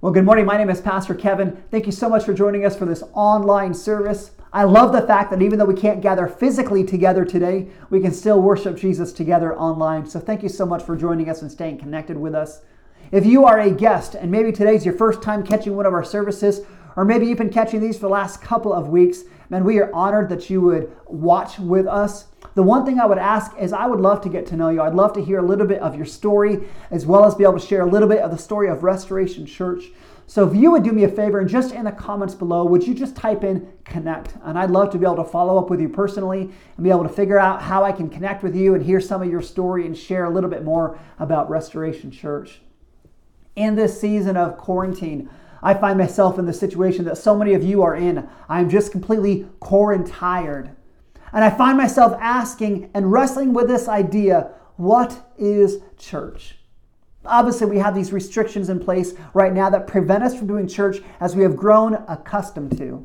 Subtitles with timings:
[0.00, 0.46] Well, good morning.
[0.46, 1.60] My name is Pastor Kevin.
[1.72, 4.30] Thank you so much for joining us for this online service.
[4.52, 8.12] I love the fact that even though we can't gather physically together today, we can
[8.12, 10.06] still worship Jesus together online.
[10.06, 12.60] So thank you so much for joining us and staying connected with us.
[13.10, 16.04] If you are a guest and maybe today's your first time catching one of our
[16.04, 16.60] services,
[16.98, 19.88] or maybe you've been catching these for the last couple of weeks, man, we are
[19.94, 22.26] honored that you would watch with us.
[22.56, 24.82] The one thing I would ask is I would love to get to know you.
[24.82, 26.58] I'd love to hear a little bit of your story,
[26.90, 29.46] as well as be able to share a little bit of the story of Restoration
[29.46, 29.92] Church.
[30.26, 32.84] So if you would do me a favor and just in the comments below, would
[32.84, 34.34] you just type in connect?
[34.42, 37.04] And I'd love to be able to follow up with you personally and be able
[37.04, 39.86] to figure out how I can connect with you and hear some of your story
[39.86, 42.60] and share a little bit more about Restoration Church.
[43.54, 45.30] In this season of quarantine,
[45.62, 48.28] I find myself in the situation that so many of you are in.
[48.48, 50.70] I'm just completely core And tired.
[51.32, 56.56] And I find myself asking and wrestling with this idea what is church?
[57.24, 61.02] Obviously, we have these restrictions in place right now that prevent us from doing church
[61.20, 63.04] as we have grown accustomed to.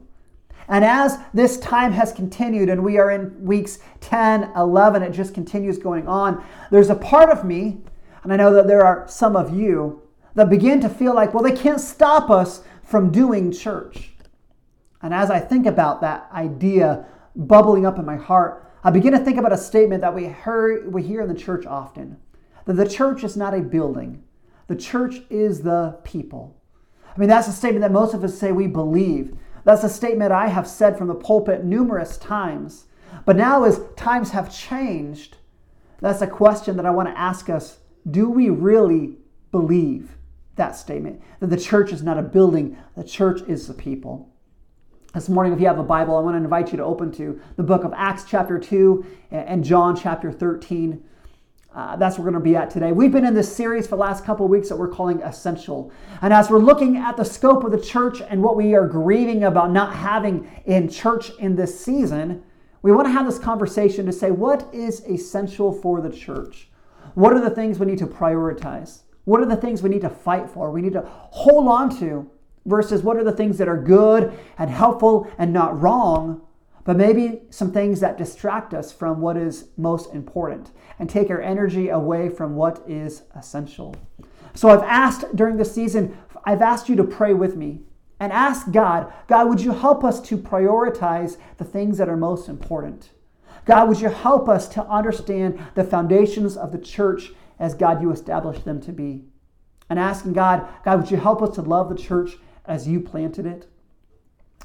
[0.68, 5.34] And as this time has continued and we are in weeks 10, 11, it just
[5.34, 7.80] continues going on, there's a part of me,
[8.24, 10.03] and I know that there are some of you,
[10.36, 14.12] that begin to feel like, well, they can't stop us from doing church.
[15.02, 19.20] And as I think about that idea bubbling up in my heart, I begin to
[19.20, 22.18] think about a statement that we hear, we hear in the church often
[22.66, 24.24] that the church is not a building,
[24.68, 26.60] the church is the people.
[27.16, 29.38] I mean, that's a statement that most of us say we believe.
[29.66, 32.86] That's a statement I have said from the pulpit numerous times.
[33.26, 35.38] But now, as times have changed,
[36.00, 39.18] that's a question that I want to ask us do we really
[39.52, 40.18] believe
[40.56, 44.30] that statement that the church is not a building, the church is the people?
[45.14, 47.40] This morning, if you have a Bible, I want to invite you to open to
[47.56, 51.04] the book of Acts, chapter 2, and John, chapter 13.
[51.76, 52.92] Uh, that's where we're going to be at today.
[52.92, 55.92] We've been in this series for the last couple weeks that we're calling Essential.
[56.22, 59.44] And as we're looking at the scope of the church and what we are grieving
[59.44, 62.44] about not having in church in this season,
[62.84, 66.70] we want to have this conversation to say what is essential for the church?
[67.16, 69.02] What are the things we need to prioritize?
[69.26, 70.72] What are the things we need to fight for?
[70.72, 72.30] We need to hold on to
[72.66, 76.42] versus what are the things that are good and helpful and not wrong,
[76.84, 81.42] but maybe some things that distract us from what is most important and take our
[81.42, 83.96] energy away from what is essential.
[84.54, 87.82] So I've asked during this season, I've asked you to pray with me
[88.20, 92.48] and ask God, God, would you help us to prioritize the things that are most
[92.48, 93.10] important?
[93.66, 98.12] God, would you help us to understand the foundations of the church as God you
[98.12, 99.24] established them to be?
[99.90, 103.46] And asking God, God, would you help us to love the church as you planted
[103.46, 103.68] it.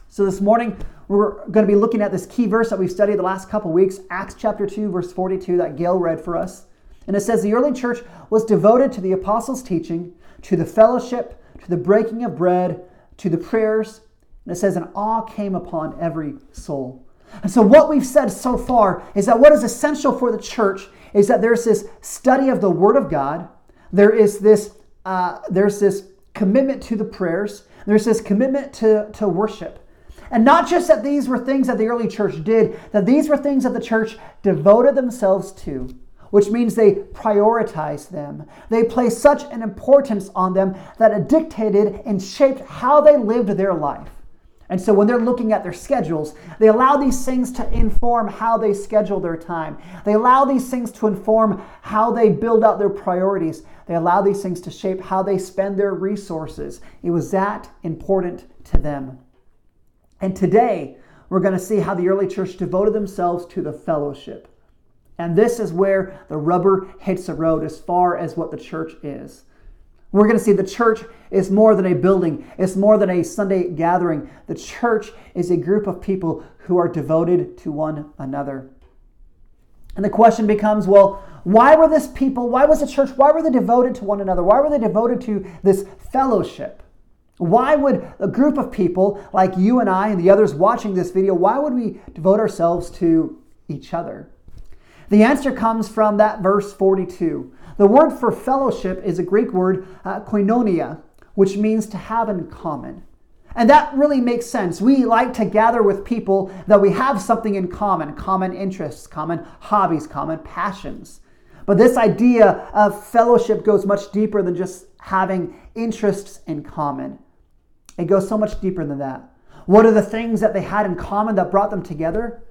[0.09, 0.77] So this morning,
[1.09, 3.73] we're going to be looking at this key verse that we've studied the last couple
[3.73, 6.67] weeks, Acts chapter 2, verse 42, that Gail read for us.
[7.07, 7.99] And it says, The early church
[8.31, 12.85] was devoted to the apostles' teaching, to the fellowship, to the breaking of bread,
[13.19, 14.01] to the prayers.
[14.45, 17.05] And it says, And awe came upon every soul.
[17.43, 20.89] And so, what we've said so far is that what is essential for the church
[21.15, 23.49] is that there's this study of the Word of God,
[23.93, 24.75] there is this,
[25.05, 26.05] uh, there's this
[26.35, 29.85] commitment to the prayers, there's this commitment to, to worship.
[30.31, 33.37] And not just that these were things that the early church did, that these were
[33.37, 35.89] things that the church devoted themselves to,
[36.31, 38.47] which means they prioritized them.
[38.69, 43.49] They placed such an importance on them that it dictated and shaped how they lived
[43.49, 44.11] their life.
[44.71, 48.59] And so when they're looking at their schedules, they allow these things to inform how
[48.59, 49.79] they schedule their time.
[50.05, 53.63] They allow these things to inform how they build out their priorities.
[53.87, 56.83] They allow these things to shape how they spend their resources.
[57.03, 59.19] It was that important to them.
[60.21, 60.99] And today,
[61.31, 64.49] we're going to see how the early church devoted themselves to the fellowship.
[65.17, 68.93] And this is where the rubber hits the road as far as what the church
[69.03, 69.45] is.
[70.11, 73.23] We're going to see the church is more than a building, it's more than a
[73.23, 74.31] Sunday gathering.
[74.47, 78.71] The church is a group of people who are devoted to one another.
[79.97, 83.43] And the question becomes well, why were this people, why was the church, why were
[83.43, 84.43] they devoted to one another?
[84.43, 86.83] Why were they devoted to this fellowship?
[87.39, 91.11] Why would a group of people like you and I and the others watching this
[91.11, 94.31] video, why would we devote ourselves to each other?
[95.09, 97.53] The answer comes from that verse 42.
[97.79, 101.01] The word for fellowship is a Greek word, uh, koinonia,
[101.35, 103.05] which means to have in common.
[103.55, 104.81] And that really makes sense.
[104.81, 109.47] We like to gather with people that we have something in common common interests, common
[109.61, 111.21] hobbies, common passions.
[111.67, 117.21] But this idea of fellowship goes much deeper than just having interests in common.
[117.97, 119.23] It goes so much deeper than that.
[119.67, 122.43] What are the things that they had in common that brought them together?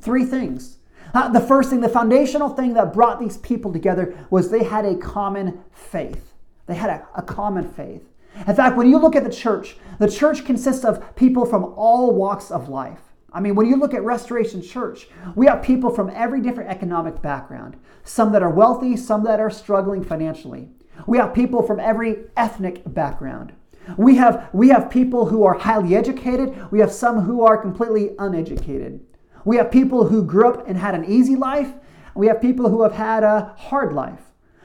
[0.00, 0.78] Three things
[1.14, 4.84] uh, the first thing, the foundational thing that brought these people together was they had
[4.84, 6.34] a common faith.
[6.66, 8.02] They had a, a common faith.
[8.46, 12.12] In fact, when you look at the church, the church consists of people from all
[12.12, 13.00] walks of life.
[13.32, 17.20] I mean, when you look at Restoration Church, we have people from every different economic
[17.22, 17.76] background
[18.06, 20.68] some that are wealthy, some that are struggling financially.
[21.06, 23.54] We have people from every ethnic background.
[23.96, 28.10] We have, we have people who are highly educated, we have some who are completely
[28.18, 29.00] uneducated.
[29.44, 31.72] We have people who grew up and had an easy life,
[32.14, 34.20] we have people who have had a hard life.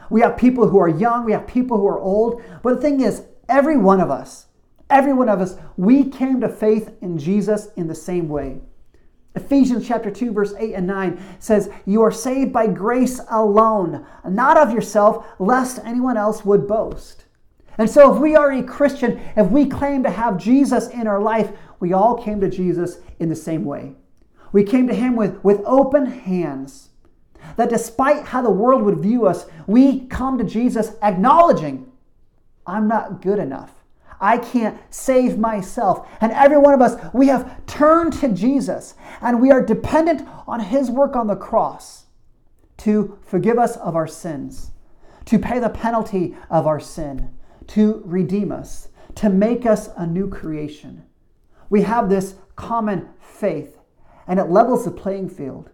[0.09, 2.41] We have people who are young, we have people who are old.
[2.63, 4.47] But the thing is, every one of us,
[4.89, 8.61] every one of us, we came to faith in Jesus in the same way.
[9.35, 14.57] Ephesians chapter 2 verse 8 and 9 says, "You are saved by grace alone, not
[14.57, 17.25] of yourself, lest anyone else would boast."
[17.77, 21.21] And so if we are a Christian, if we claim to have Jesus in our
[21.21, 23.95] life, we all came to Jesus in the same way.
[24.51, 26.89] We came to him with, with open hands.
[27.55, 31.91] That despite how the world would view us, we come to Jesus acknowledging,
[32.65, 33.71] I'm not good enough.
[34.21, 36.07] I can't save myself.
[36.19, 40.59] And every one of us, we have turned to Jesus and we are dependent on
[40.59, 42.05] his work on the cross
[42.77, 44.71] to forgive us of our sins,
[45.25, 47.33] to pay the penalty of our sin,
[47.67, 51.03] to redeem us, to make us a new creation.
[51.69, 53.78] We have this common faith
[54.29, 55.69] and it levels the playing field.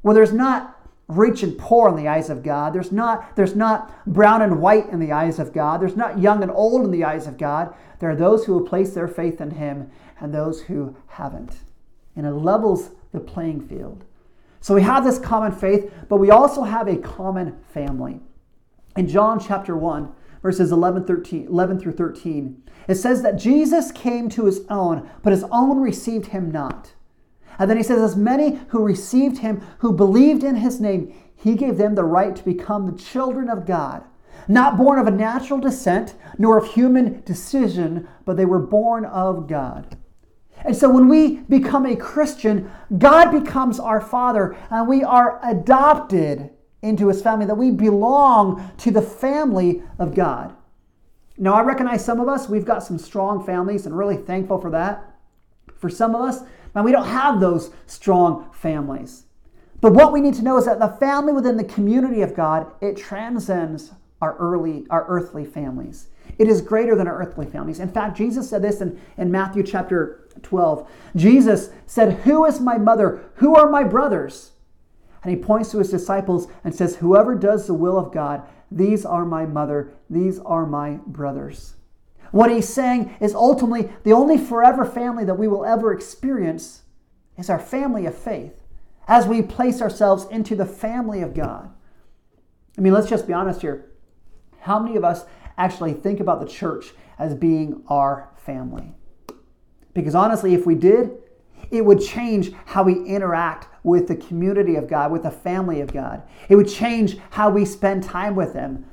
[0.00, 2.72] Where there's not rich and poor in the eyes of God.
[2.72, 5.80] There's not, there's not brown and white in the eyes of God.
[5.80, 7.74] There's not young and old in the eyes of God.
[7.98, 11.60] There are those who will place their faith in Him and those who haven't.
[12.16, 14.04] And it levels the playing field.
[14.60, 18.20] So we have this common faith, but we also have a common family.
[18.96, 24.28] In John chapter 1, verses 11, 13, 11 through 13, it says that Jesus came
[24.30, 26.92] to his own, but his own received him not.
[27.58, 31.54] And then he says, As many who received him, who believed in his name, he
[31.54, 34.04] gave them the right to become the children of God.
[34.48, 39.46] Not born of a natural descent, nor of human decision, but they were born of
[39.46, 39.96] God.
[40.64, 46.50] And so when we become a Christian, God becomes our Father, and we are adopted
[46.82, 50.54] into His family, that we belong to the family of God.
[51.38, 54.70] Now, I recognize some of us, we've got some strong families, and really thankful for
[54.70, 55.16] that.
[55.76, 56.42] For some of us,
[56.74, 59.24] now, we don't have those strong families.
[59.80, 62.70] But what we need to know is that the family within the community of God,
[62.80, 66.08] it transcends our early, our earthly families.
[66.38, 67.80] It is greater than our earthly families.
[67.80, 70.88] In fact, Jesus said this in, in Matthew chapter 12.
[71.16, 73.24] Jesus said, Who is my mother?
[73.34, 74.52] Who are my brothers?
[75.22, 79.04] And he points to his disciples and says, Whoever does the will of God, these
[79.04, 81.74] are my mother, these are my brothers.
[82.32, 86.82] What he's saying is ultimately the only forever family that we will ever experience
[87.38, 88.62] is our family of faith
[89.06, 91.72] as we place ourselves into the family of God.
[92.76, 93.90] I mean, let's just be honest here.
[94.60, 95.24] How many of us
[95.58, 98.94] actually think about the church as being our family?
[99.92, 101.18] Because honestly, if we did,
[101.70, 105.92] it would change how we interact with the community of God, with the family of
[105.92, 106.22] God.
[106.48, 108.86] It would change how we spend time with them.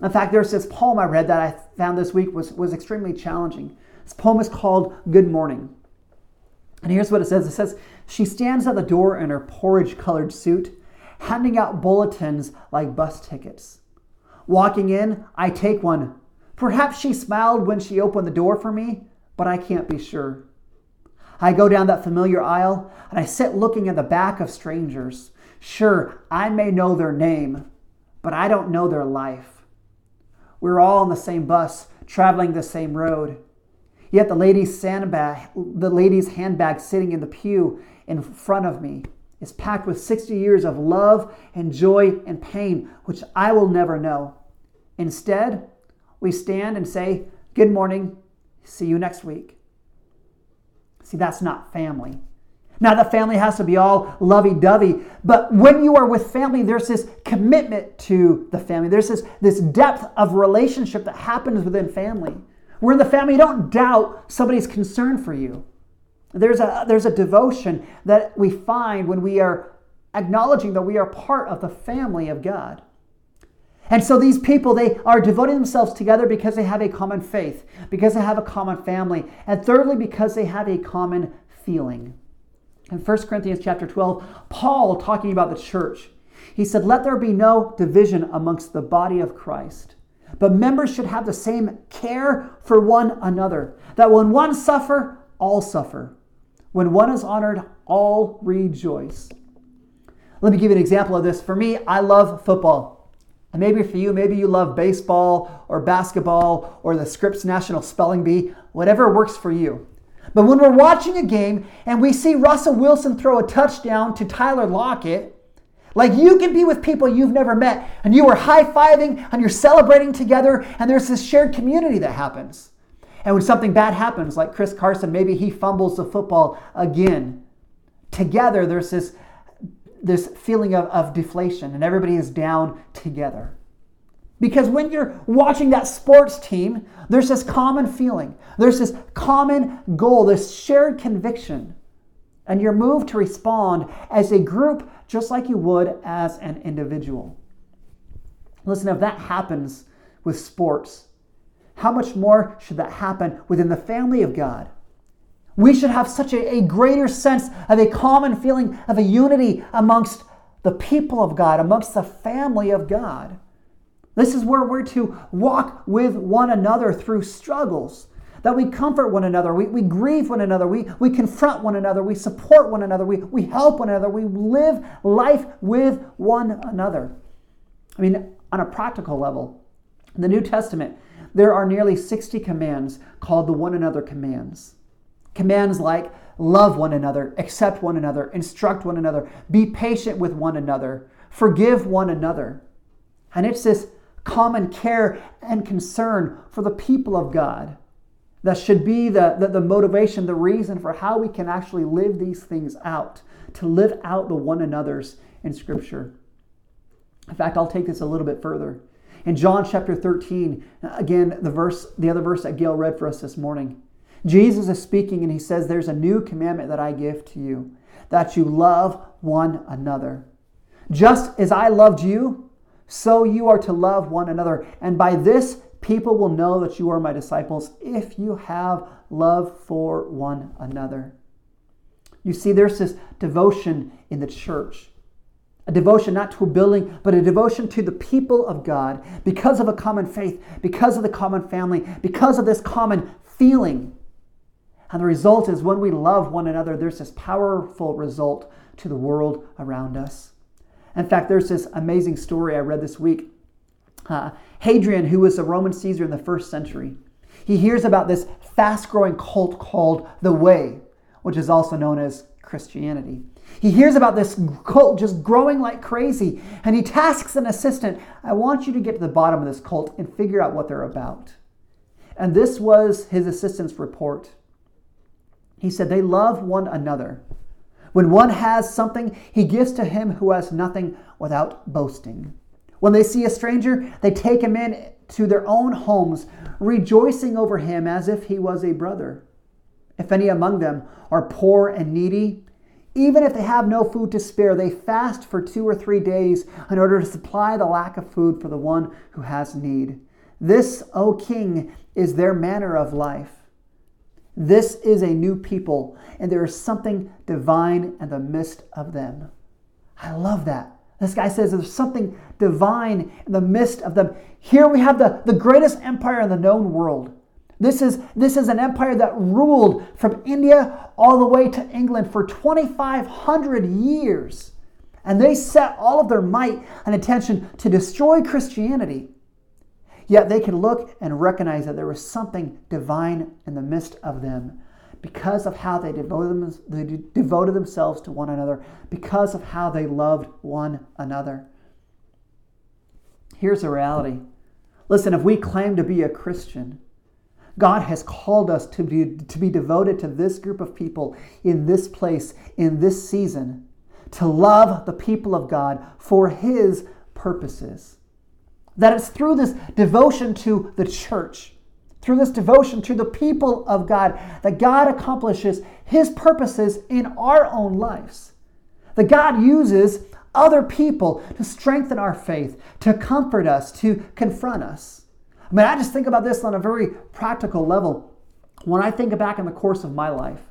[0.00, 3.12] In fact, there's this poem I read that I found this week was, was extremely
[3.12, 3.76] challenging.
[4.04, 5.74] This poem is called Good Morning.
[6.82, 7.76] And here's what it says it says,
[8.06, 10.72] She stands at the door in her porridge colored suit,
[11.20, 13.80] handing out bulletins like bus tickets.
[14.46, 16.14] Walking in, I take one.
[16.54, 19.02] Perhaps she smiled when she opened the door for me,
[19.36, 20.44] but I can't be sure.
[21.40, 25.32] I go down that familiar aisle and I sit looking at the back of strangers.
[25.60, 27.70] Sure, I may know their name,
[28.22, 29.57] but I don't know their life.
[30.60, 33.38] We were all on the same bus, traveling the same road.
[34.10, 39.04] Yet the lady's sandbag, the lady's handbag sitting in the pew in front of me
[39.40, 43.98] is packed with 60 years of love and joy and pain, which I will never
[43.98, 44.34] know.
[44.96, 45.68] Instead,
[46.20, 48.16] we stand and say, Good morning,
[48.64, 49.60] see you next week.
[51.02, 52.20] See, that's not family.
[52.80, 56.62] Now, the family has to be all lovey dovey, but when you are with family,
[56.62, 58.88] there's this commitment to the family.
[58.88, 62.36] There's this, this depth of relationship that happens within family.
[62.80, 65.64] Where in the family, you don't doubt somebody's concern for you.
[66.32, 69.72] There's a, there's a devotion that we find when we are
[70.14, 72.82] acknowledging that we are part of the family of God.
[73.90, 77.64] And so these people, they are devoting themselves together because they have a common faith,
[77.90, 82.14] because they have a common family, and thirdly, because they have a common feeling.
[82.90, 86.10] In 1 Corinthians chapter 12, Paul talking about the church,
[86.54, 89.94] he said, Let there be no division amongst the body of Christ,
[90.38, 95.60] but members should have the same care for one another, that when one suffer, all
[95.60, 96.16] suffer.
[96.72, 99.28] When one is honored, all rejoice.
[100.40, 101.42] Let me give you an example of this.
[101.42, 103.10] For me, I love football.
[103.52, 108.22] And maybe for you, maybe you love baseball or basketball or the Scripps National Spelling
[108.22, 109.86] Bee, whatever works for you.
[110.34, 114.24] But when we're watching a game and we see Russell Wilson throw a touchdown to
[114.24, 115.34] Tyler Lockett,
[115.94, 119.40] like you can be with people you've never met and you are high fiving and
[119.40, 122.70] you're celebrating together and there's this shared community that happens.
[123.24, 127.44] And when something bad happens, like Chris Carson, maybe he fumbles the football again,
[128.10, 129.16] together there's this,
[130.02, 133.57] this feeling of, of deflation and everybody is down together.
[134.40, 140.24] Because when you're watching that sports team, there's this common feeling, there's this common goal,
[140.24, 141.74] this shared conviction.
[142.46, 147.38] And you're moved to respond as a group just like you would as an individual.
[148.64, 149.84] Listen, if that happens
[150.24, 151.08] with sports,
[151.76, 154.70] how much more should that happen within the family of God?
[155.56, 159.64] We should have such a, a greater sense of a common feeling of a unity
[159.72, 160.22] amongst
[160.62, 163.38] the people of God, amongst the family of God.
[164.18, 168.08] This is where we're to walk with one another through struggles,
[168.42, 172.02] that we comfort one another, we, we grieve one another, we, we confront one another,
[172.02, 177.14] we support one another, we, we help one another, we live life with one another.
[177.96, 179.64] I mean, on a practical level,
[180.16, 180.96] in the New Testament,
[181.32, 184.74] there are nearly 60 commands called the one another commands.
[185.36, 190.56] Commands like love one another, accept one another, instruct one another, be patient with one
[190.56, 192.64] another, forgive one another.
[193.32, 193.86] And it's this
[194.28, 197.76] common care and concern for the people of God.
[198.44, 202.18] That should be the, the, the, motivation, the reason for how we can actually live
[202.18, 203.22] these things out,
[203.54, 206.14] to live out the one another's in Scripture.
[207.28, 208.80] In fact, I'll take this a little bit further.
[209.24, 213.20] In John chapter 13, again, the verse, the other verse that Gail read for us
[213.20, 213.82] this morning,
[214.24, 217.76] Jesus is speaking and he says, There's a new commandment that I give to you,
[218.10, 220.24] that you love one another.
[220.90, 222.47] Just as I loved you,
[222.88, 224.66] so you are to love one another.
[224.80, 229.60] And by this, people will know that you are my disciples if you have love
[229.66, 231.14] for one another.
[232.24, 234.90] You see, there's this devotion in the church.
[235.66, 239.60] A devotion not to a building, but a devotion to the people of God because
[239.60, 243.94] of a common faith, because of the common family, because of this common feeling.
[244.90, 248.96] And the result is when we love one another, there's this powerful result to the
[248.96, 250.32] world around us.
[250.98, 253.28] In fact, there's this amazing story I read this week.
[254.06, 256.96] Uh, Hadrian, who was a Roman Caesar in the first century,
[257.44, 258.26] he hears about this
[258.56, 260.80] fast growing cult called the Way,
[261.22, 263.22] which is also known as Christianity.
[263.60, 268.32] He hears about this cult just growing like crazy, and he tasks an assistant I
[268.32, 270.82] want you to get to the bottom of this cult and figure out what they're
[270.82, 271.34] about.
[272.16, 274.30] And this was his assistant's report.
[275.60, 277.22] He said, They love one another
[277.92, 282.34] when one has something, he gives to him who has nothing without boasting.
[282.80, 286.26] When they see a stranger, they take him in to their own homes,
[286.60, 289.24] rejoicing over him as if he was a brother.
[289.98, 292.44] If any among them are poor and needy,
[292.94, 296.46] even if they have no food to spare, they fast for two or three days
[296.70, 300.00] in order to supply the lack of food for the one who has need.
[300.40, 303.37] This, O king, is their manner of life.
[304.40, 309.32] This is a new people, and there is something divine in the midst of them.
[310.00, 310.76] I love that.
[311.00, 314.14] This guy says there's something divine in the midst of them.
[314.38, 317.12] Here we have the, the greatest empire in the known world.
[317.58, 322.12] This is, this is an empire that ruled from India all the way to England
[322.12, 324.52] for 2,500 years.
[325.04, 329.08] And they set all of their might and attention to destroy Christianity.
[330.08, 334.22] Yet they could look and recognize that there was something divine in the midst of
[334.22, 334.60] them
[335.02, 339.70] because of how they devoted, them, they devoted themselves to one another, because of how
[339.70, 341.46] they loved one another.
[343.36, 344.18] Here's the reality.
[344.88, 346.80] Listen, if we claim to be a Christian,
[347.58, 351.66] God has called us to be, to be devoted to this group of people in
[351.66, 353.68] this place, in this season,
[354.12, 357.97] to love the people of God for His purposes.
[358.78, 361.54] That it's through this devotion to the church,
[362.00, 367.46] through this devotion to the people of God, that God accomplishes His purposes in our
[367.46, 368.32] own lives.
[368.94, 370.04] That God uses
[370.34, 375.02] other people to strengthen our faith, to comfort us, to confront us.
[375.50, 378.14] I mean, I just think about this on a very practical level.
[378.64, 380.42] When I think back in the course of my life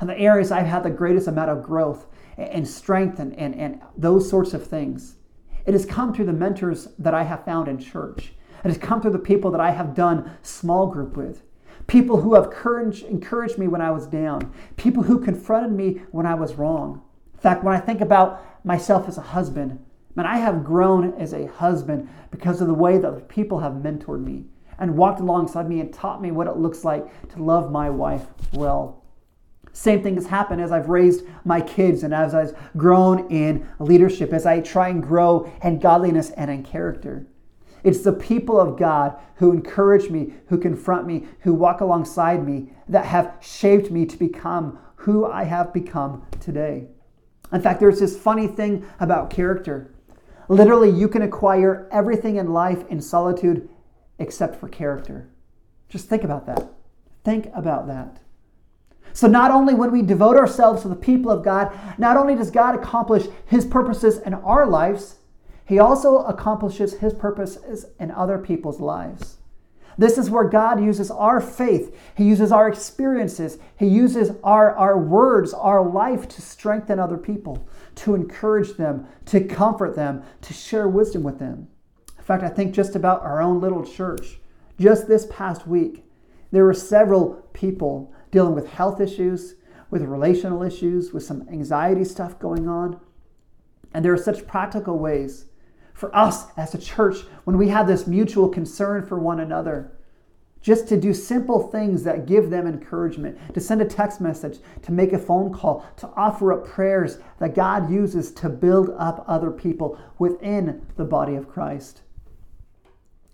[0.00, 3.80] and the areas I've had the greatest amount of growth and strength and, and, and
[3.96, 5.16] those sorts of things,
[5.66, 8.32] it has come through the mentors that I have found in church.
[8.64, 11.42] It has come through the people that I have done small group with.
[11.86, 14.52] People who have courage, encouraged me when I was down.
[14.76, 17.02] People who confronted me when I was wrong.
[17.34, 19.84] In fact, when I think about myself as a husband,
[20.16, 24.22] Man, I have grown as a husband because of the way that people have mentored
[24.22, 24.44] me
[24.78, 28.26] and walked alongside me and taught me what it looks like to love my wife
[28.52, 29.03] well.
[29.74, 34.32] Same thing has happened as I've raised my kids and as I've grown in leadership,
[34.32, 37.26] as I try and grow in godliness and in character.
[37.82, 42.70] It's the people of God who encourage me, who confront me, who walk alongside me
[42.88, 46.86] that have shaped me to become who I have become today.
[47.52, 49.92] In fact, there's this funny thing about character.
[50.48, 53.68] Literally, you can acquire everything in life in solitude
[54.20, 55.28] except for character.
[55.88, 56.70] Just think about that.
[57.24, 58.20] Think about that.
[59.14, 62.50] So, not only when we devote ourselves to the people of God, not only does
[62.50, 65.18] God accomplish His purposes in our lives,
[65.64, 69.38] He also accomplishes His purposes in other people's lives.
[69.96, 71.96] This is where God uses our faith.
[72.16, 73.58] He uses our experiences.
[73.78, 79.44] He uses our, our words, our life to strengthen other people, to encourage them, to
[79.44, 81.68] comfort them, to share wisdom with them.
[82.18, 84.40] In fact, I think just about our own little church,
[84.80, 86.04] just this past week,
[86.50, 89.54] there were several people dealing with health issues,
[89.90, 93.00] with relational issues, with some anxiety stuff going on.
[93.94, 95.46] And there are such practical ways
[95.94, 99.92] for us as a church when we have this mutual concern for one another.
[100.60, 104.90] Just to do simple things that give them encouragement, to send a text message, to
[104.90, 109.52] make a phone call, to offer up prayers that God uses to build up other
[109.52, 112.02] people within the body of Christ.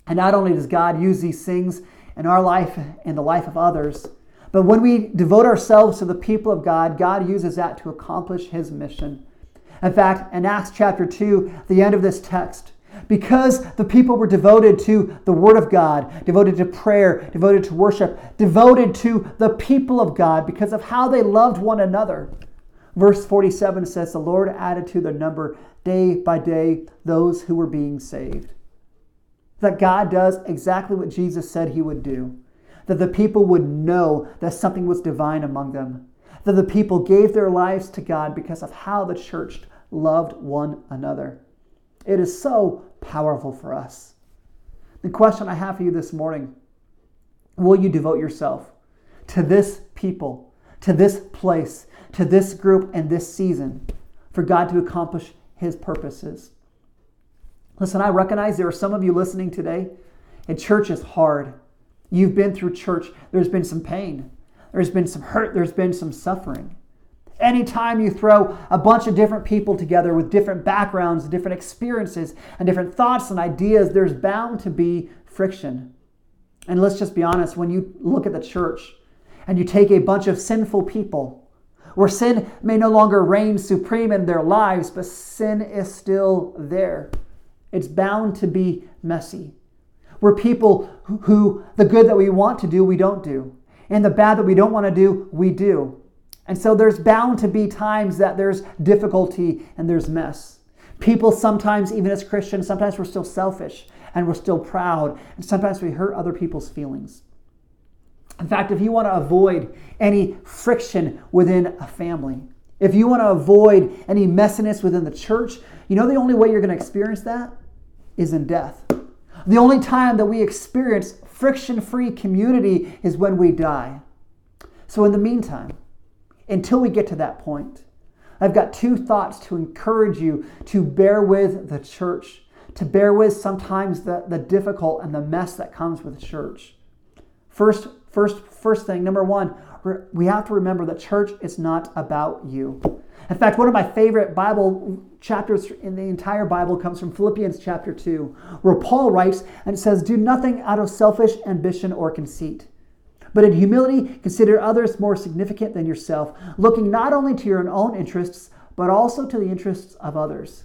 [0.06, 1.80] And not only does God use these things
[2.18, 4.06] in our life and the life of others,
[4.52, 8.48] but when we devote ourselves to the people of God, God uses that to accomplish
[8.48, 9.24] his mission.
[9.82, 12.72] In fact, in Acts chapter 2, the end of this text,
[13.08, 17.74] because the people were devoted to the Word of God, devoted to prayer, devoted to
[17.74, 22.30] worship, devoted to the people of God, because of how they loved one another.
[22.96, 27.68] Verse 47 says, The Lord added to their number day by day those who were
[27.68, 28.52] being saved.
[29.60, 32.38] That God does exactly what Jesus said he would do
[32.86, 36.08] that the people would know that something was divine among them,
[36.44, 40.82] that the people gave their lives to God because of how the church loved one
[40.90, 41.40] another.
[42.06, 44.14] It is so powerful for us.
[45.02, 46.54] The question I have for you this morning
[47.56, 48.72] will you devote yourself
[49.28, 53.86] to this people, to this place, to this group, and this season
[54.32, 56.52] for God to accomplish His purposes?
[57.78, 59.88] Listen, I recognize there are some of you listening today,
[60.48, 61.54] and church is hard.
[62.10, 64.30] You've been through church, there's been some pain,
[64.72, 66.76] there's been some hurt, there's been some suffering.
[67.38, 72.66] Anytime you throw a bunch of different people together with different backgrounds, different experiences, and
[72.66, 75.94] different thoughts and ideas, there's bound to be friction.
[76.68, 78.94] And let's just be honest when you look at the church
[79.46, 81.48] and you take a bunch of sinful people,
[81.94, 87.10] where sin may no longer reign supreme in their lives, but sin is still there,
[87.72, 89.54] it's bound to be messy.
[90.20, 93.56] We're people who, the good that we want to do, we don't do.
[93.88, 96.00] And the bad that we don't want to do, we do.
[96.46, 100.58] And so there's bound to be times that there's difficulty and there's mess.
[100.98, 105.80] People sometimes, even as Christians, sometimes we're still selfish and we're still proud, and sometimes
[105.80, 107.22] we hurt other people's feelings.
[108.40, 112.40] In fact, if you want to avoid any friction within a family,
[112.80, 116.50] if you want to avoid any messiness within the church, you know the only way
[116.50, 117.52] you're going to experience that
[118.16, 118.89] is in death.
[119.46, 124.00] The only time that we experience friction free community is when we die.
[124.86, 125.76] So, in the meantime,
[126.48, 127.84] until we get to that point,
[128.40, 132.42] I've got two thoughts to encourage you to bear with the church,
[132.74, 136.74] to bear with sometimes the, the difficult and the mess that comes with church.
[137.48, 139.54] First, first, first thing, number one,
[140.12, 142.80] we have to remember that church is not about you.
[143.28, 147.58] In fact, one of my favorite Bible chapters in the entire Bible comes from Philippians
[147.58, 148.24] chapter 2,
[148.62, 152.66] where Paul writes and says, Do nothing out of selfish ambition or conceit.
[153.32, 157.94] But in humility, consider others more significant than yourself, looking not only to your own
[157.94, 160.64] interests, but also to the interests of others.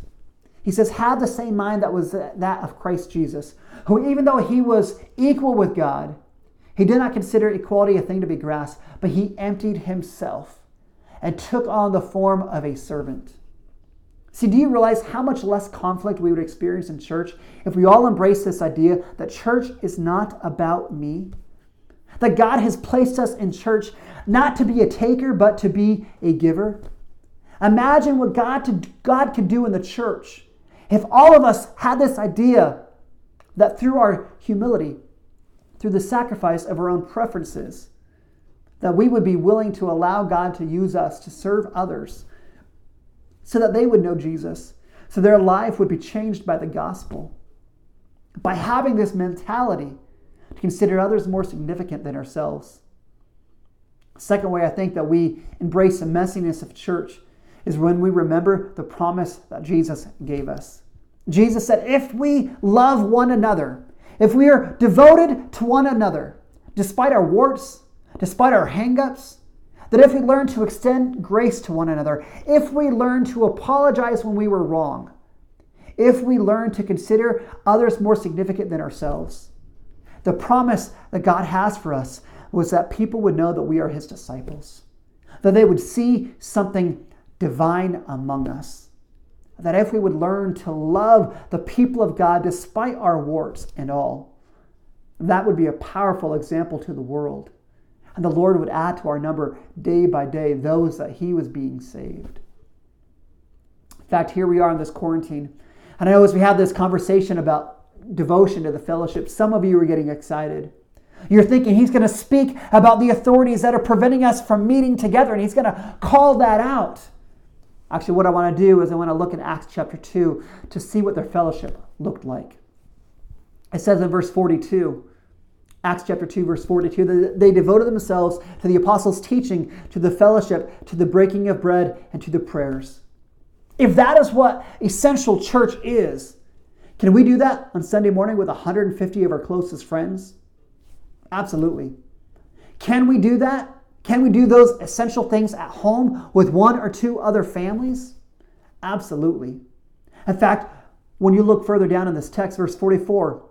[0.64, 3.54] He says, Have the same mind that was that of Christ Jesus,
[3.86, 6.16] who, even though he was equal with God,
[6.76, 10.60] he did not consider equality a thing to be grasped, but he emptied himself
[11.22, 13.34] and took on the form of a servant.
[14.32, 17.32] See, do you realize how much less conflict we would experience in church
[17.64, 21.32] if we all embrace this idea that church is not about me?
[22.20, 23.92] That God has placed us in church
[24.28, 26.82] not to be a taker, but to be a giver?
[27.62, 30.46] Imagine what God, to, God could do in the church
[30.90, 32.84] if all of us had this idea
[33.56, 34.98] that through our humility,
[35.86, 37.90] through the sacrifice of our own preferences,
[38.80, 42.26] that we would be willing to allow God to use us to serve others
[43.44, 44.74] so that they would know Jesus,
[45.10, 47.38] so their life would be changed by the gospel.
[48.42, 49.94] By having this mentality
[50.56, 52.80] to consider others more significant than ourselves.
[54.18, 57.20] Second way I think that we embrace the messiness of church
[57.64, 60.82] is when we remember the promise that Jesus gave us.
[61.30, 63.85] Jesus said, if we love one another,
[64.20, 66.40] if we are devoted to one another,
[66.76, 67.84] despite our warts,
[68.20, 69.38] despite our hangups,
[69.90, 74.26] that if we learn to extend grace to one another, if we learn to apologize
[74.26, 75.12] when we were wrong,
[75.98, 79.52] if we learn to consider others more significant than ourselves,
[80.24, 83.90] the promise that God has for us was that people would know that we are
[83.90, 84.84] His disciples,
[85.42, 87.06] that they would see something
[87.40, 88.90] divine among us,
[89.60, 93.90] that if we would learn to love the people of God despite our warts and
[93.90, 94.38] all,
[95.20, 97.50] that would be a powerful example to the world.
[98.16, 101.48] And the Lord would add to our number day by day those that He was
[101.48, 102.40] being saved.
[104.00, 105.54] In fact, here we are in this quarantine.
[106.00, 109.66] And I know as we have this conversation about devotion to the fellowship, some of
[109.66, 110.72] you are getting excited.
[111.30, 114.96] You're thinking he's going to speak about the authorities that are preventing us from meeting
[114.98, 117.02] together, and he's going to call that out.
[117.92, 120.44] Actually, what I want to do is I want to look at Acts chapter 2
[120.70, 122.58] to see what their fellowship looked like.
[123.74, 125.08] It says in verse 42,
[125.84, 130.10] Acts chapter 2, verse 42, that they devoted themselves to the apostles' teaching, to the
[130.10, 133.02] fellowship, to the breaking of bread, and to the prayers.
[133.78, 136.38] If that is what essential church is,
[136.98, 140.36] can we do that on Sunday morning with 150 of our closest friends?
[141.32, 141.94] Absolutely.
[142.80, 143.75] Can we do that?
[144.06, 148.14] Can we do those essential things at home with one or two other families?
[148.82, 149.60] Absolutely.
[150.28, 150.72] In fact,
[151.18, 153.44] when you look further down in this text, verse 44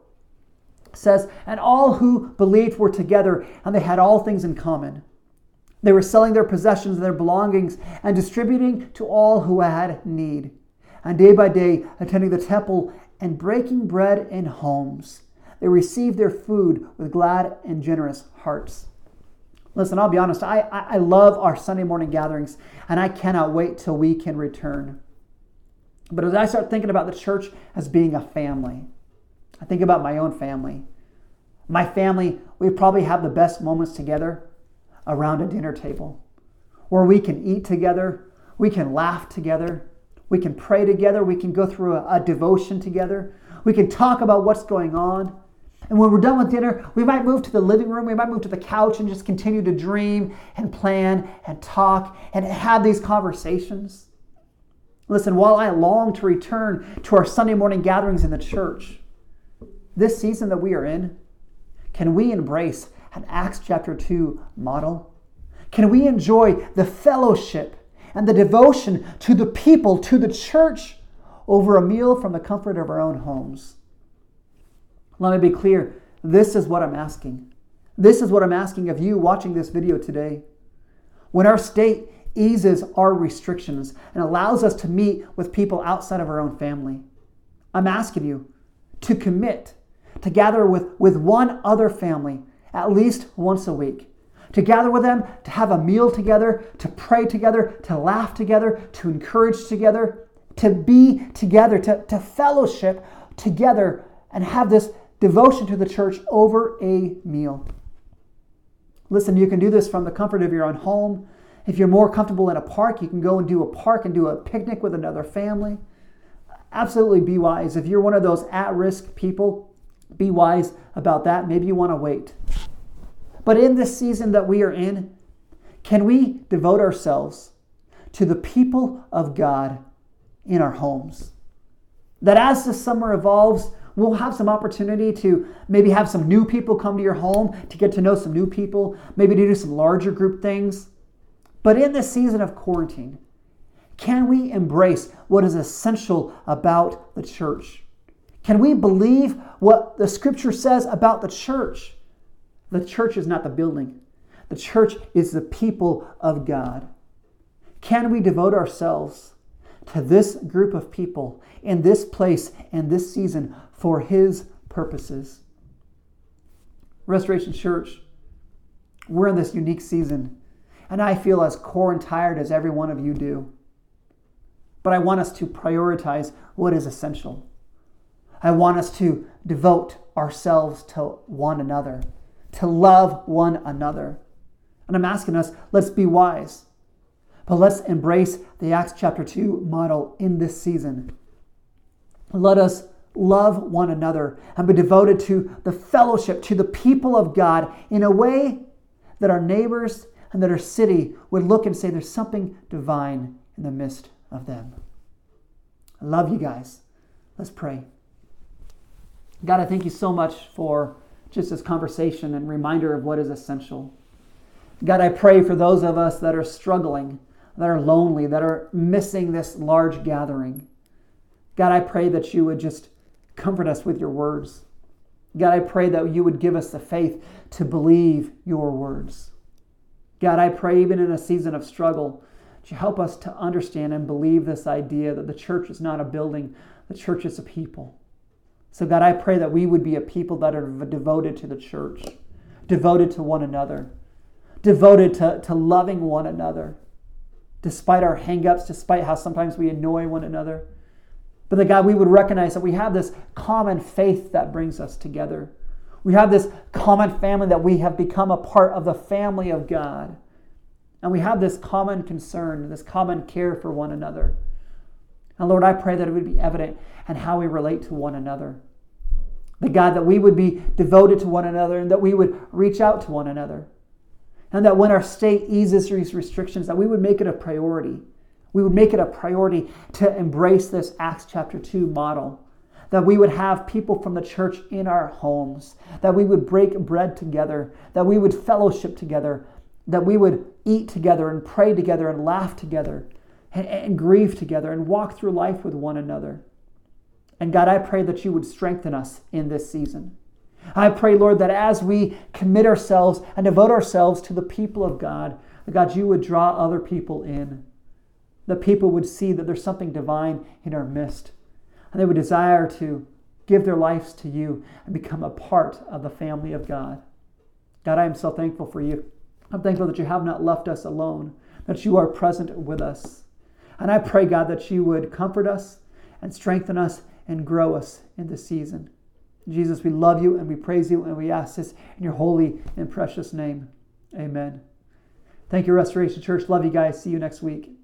[0.95, 5.03] says, And all who believed were together, and they had all things in common.
[5.83, 10.53] They were selling their possessions and their belongings and distributing to all who had need.
[11.03, 15.23] And day by day, attending the temple and breaking bread in homes
[15.65, 18.89] they received their food with glad and generous hearts.
[19.75, 22.59] Listen, I'll be honest, I, I, love our Sunday morning gatherings,
[22.89, 25.01] and I cannot wait till we can return.
[26.13, 28.85] But as I start thinking about the church as being a family,
[29.61, 30.83] I think about my own family.
[31.67, 34.49] My family, we probably have the best moments together
[35.07, 36.25] around a dinner table
[36.89, 39.91] where we can eat together, we can laugh together,
[40.29, 43.35] we can pray together, we can go through a, a devotion together,
[43.65, 45.37] we can talk about what's going on.
[45.91, 48.29] And when we're done with dinner, we might move to the living room, we might
[48.29, 52.83] move to the couch and just continue to dream and plan and talk and have
[52.83, 54.07] these conversations.
[55.09, 59.01] Listen, while I long to return to our Sunday morning gatherings in the church,
[59.97, 61.19] this season that we are in,
[61.93, 65.15] can we embrace an Acts chapter 2 model?
[65.71, 67.77] Can we enjoy the fellowship
[68.15, 70.97] and the devotion to the people, to the church,
[71.47, 73.77] over a meal from the comfort of our own homes?
[75.19, 76.01] Let me be clear.
[76.23, 77.53] This is what I'm asking.
[77.97, 80.43] This is what I'm asking of you watching this video today.
[81.31, 86.29] When our state eases our restrictions and allows us to meet with people outside of
[86.29, 87.01] our own family,
[87.73, 88.53] I'm asking you
[89.03, 89.75] to commit
[90.23, 92.41] to gather with, with one other family
[92.73, 94.11] at least once a week.
[94.53, 98.89] To gather with them, to have a meal together, to pray together, to laugh together,
[98.93, 103.05] to encourage together, to be together, to, to fellowship
[103.37, 107.67] together, and have this devotion to the church over a meal.
[109.11, 111.29] Listen, you can do this from the comfort of your own home.
[111.67, 114.13] If you're more comfortable in a park, you can go and do a park and
[114.13, 115.79] do a picnic with another family.
[116.73, 117.77] Absolutely be wise.
[117.77, 119.75] If you're one of those at risk people,
[120.17, 121.49] be wise about that.
[121.49, 122.35] Maybe you want to wait.
[123.45, 125.15] But in this season that we are in,
[125.83, 127.53] can we devote ourselves
[128.13, 129.85] to the people of God
[130.47, 131.33] in our homes?
[132.23, 136.75] That as the summer evolves, we'll have some opportunity to maybe have some new people
[136.75, 139.73] come to your home to get to know some new people, maybe to do some
[139.73, 140.89] larger group things.
[141.63, 143.19] But in this season of quarantine,
[143.97, 147.85] can we embrace what is essential about the church?
[148.43, 151.95] Can we believe what the scripture says about the church?
[152.71, 154.01] The church is not the building,
[154.49, 156.89] the church is the people of God.
[157.81, 159.35] Can we devote ourselves
[159.93, 163.55] to this group of people in this place and this season
[163.85, 165.41] for His purposes.
[167.05, 168.01] Restoration Church,
[169.11, 170.39] we're in this unique season,
[170.89, 173.53] and I feel as core and tired as every one of you do.
[174.83, 177.47] But I want us to prioritize what is essential.
[178.43, 182.03] I want us to devote ourselves to one another,
[182.53, 184.19] to love one another.
[184.89, 186.65] And I'm asking us, let's be wise,
[187.45, 191.15] but let's embrace the Acts chapter 2 model in this season
[192.33, 197.35] Let us love one another and be devoted to the fellowship, to the people of
[197.35, 198.61] God in a way
[199.21, 203.63] that our neighbors and that our city would look and say there's something divine in
[203.63, 204.75] the midst of them.
[206.03, 206.81] I love you guys.
[207.39, 207.85] Let's pray.
[209.45, 210.97] God, I thank you so much for
[211.31, 213.93] just this conversation and reminder of what is essential.
[214.85, 217.19] God, I pray for those of us that are struggling,
[217.57, 220.67] that are lonely, that are missing this large gathering.
[221.57, 222.89] God, I pray that you would just
[223.37, 224.65] comfort us with your words.
[225.37, 229.33] God, I pray that you would give us the faith to believe your words.
[230.21, 232.23] God, I pray even in a season of struggle,
[232.67, 236.05] you help us to understand and believe this idea that the church is not a
[236.05, 236.55] building,
[236.89, 237.99] the church is a people.
[238.71, 241.57] So, God, I pray that we would be a people that are devoted to the
[241.57, 242.03] church,
[242.67, 243.91] devoted to one another,
[244.63, 246.77] devoted to, to loving one another,
[247.63, 250.67] despite our hangups, despite how sometimes we annoy one another.
[251.49, 254.97] But that, God, we would recognize that we have this common faith that brings us
[254.97, 255.51] together.
[256.03, 259.67] We have this common family that we have become a part of the family of
[259.67, 260.17] God.
[261.03, 264.37] And we have this common concern, this common care for one another.
[265.39, 266.79] And Lord, I pray that it would be evident
[267.09, 268.61] in how we relate to one another.
[269.61, 272.81] That God, that we would be devoted to one another and that we would reach
[272.81, 273.67] out to one another.
[274.53, 278.01] And that when our state eases these restrictions, that we would make it a priority.
[278.55, 282.41] We would make it a priority to embrace this Acts chapter 2 model
[282.95, 286.79] that we would have people from the church in our homes, that we would break
[286.79, 289.45] bread together, that we would fellowship together,
[289.89, 293.09] that we would eat together and pray together and laugh together
[293.53, 296.41] and, and, grieve together and walk through life with one another.
[297.41, 300.17] And God, I pray that you would strengthen us in this season.
[300.77, 305.01] I pray, Lord, that as we commit ourselves and devote ourselves to the people of
[305.01, 305.37] God,
[305.67, 307.65] that God, you would draw other people in.
[308.47, 311.33] That people would see that there's something divine in our midst
[311.95, 313.07] and they would desire to
[313.47, 317.01] give their lives to you and become a part of the family of God.
[317.85, 319.05] God, I am so thankful for you.
[319.53, 321.35] I'm thankful that you have not left us alone,
[321.67, 323.23] that you are present with us.
[323.79, 325.79] And I pray, God, that you would comfort us
[326.21, 328.91] and strengthen us and grow us in this season.
[329.49, 332.61] Jesus, we love you and we praise you and we ask this in your holy
[332.77, 333.69] and precious name.
[334.19, 334.63] Amen.
[335.49, 336.49] Thank you, Restoration Church.
[336.49, 337.01] Love you guys.
[337.01, 337.84] See you next week.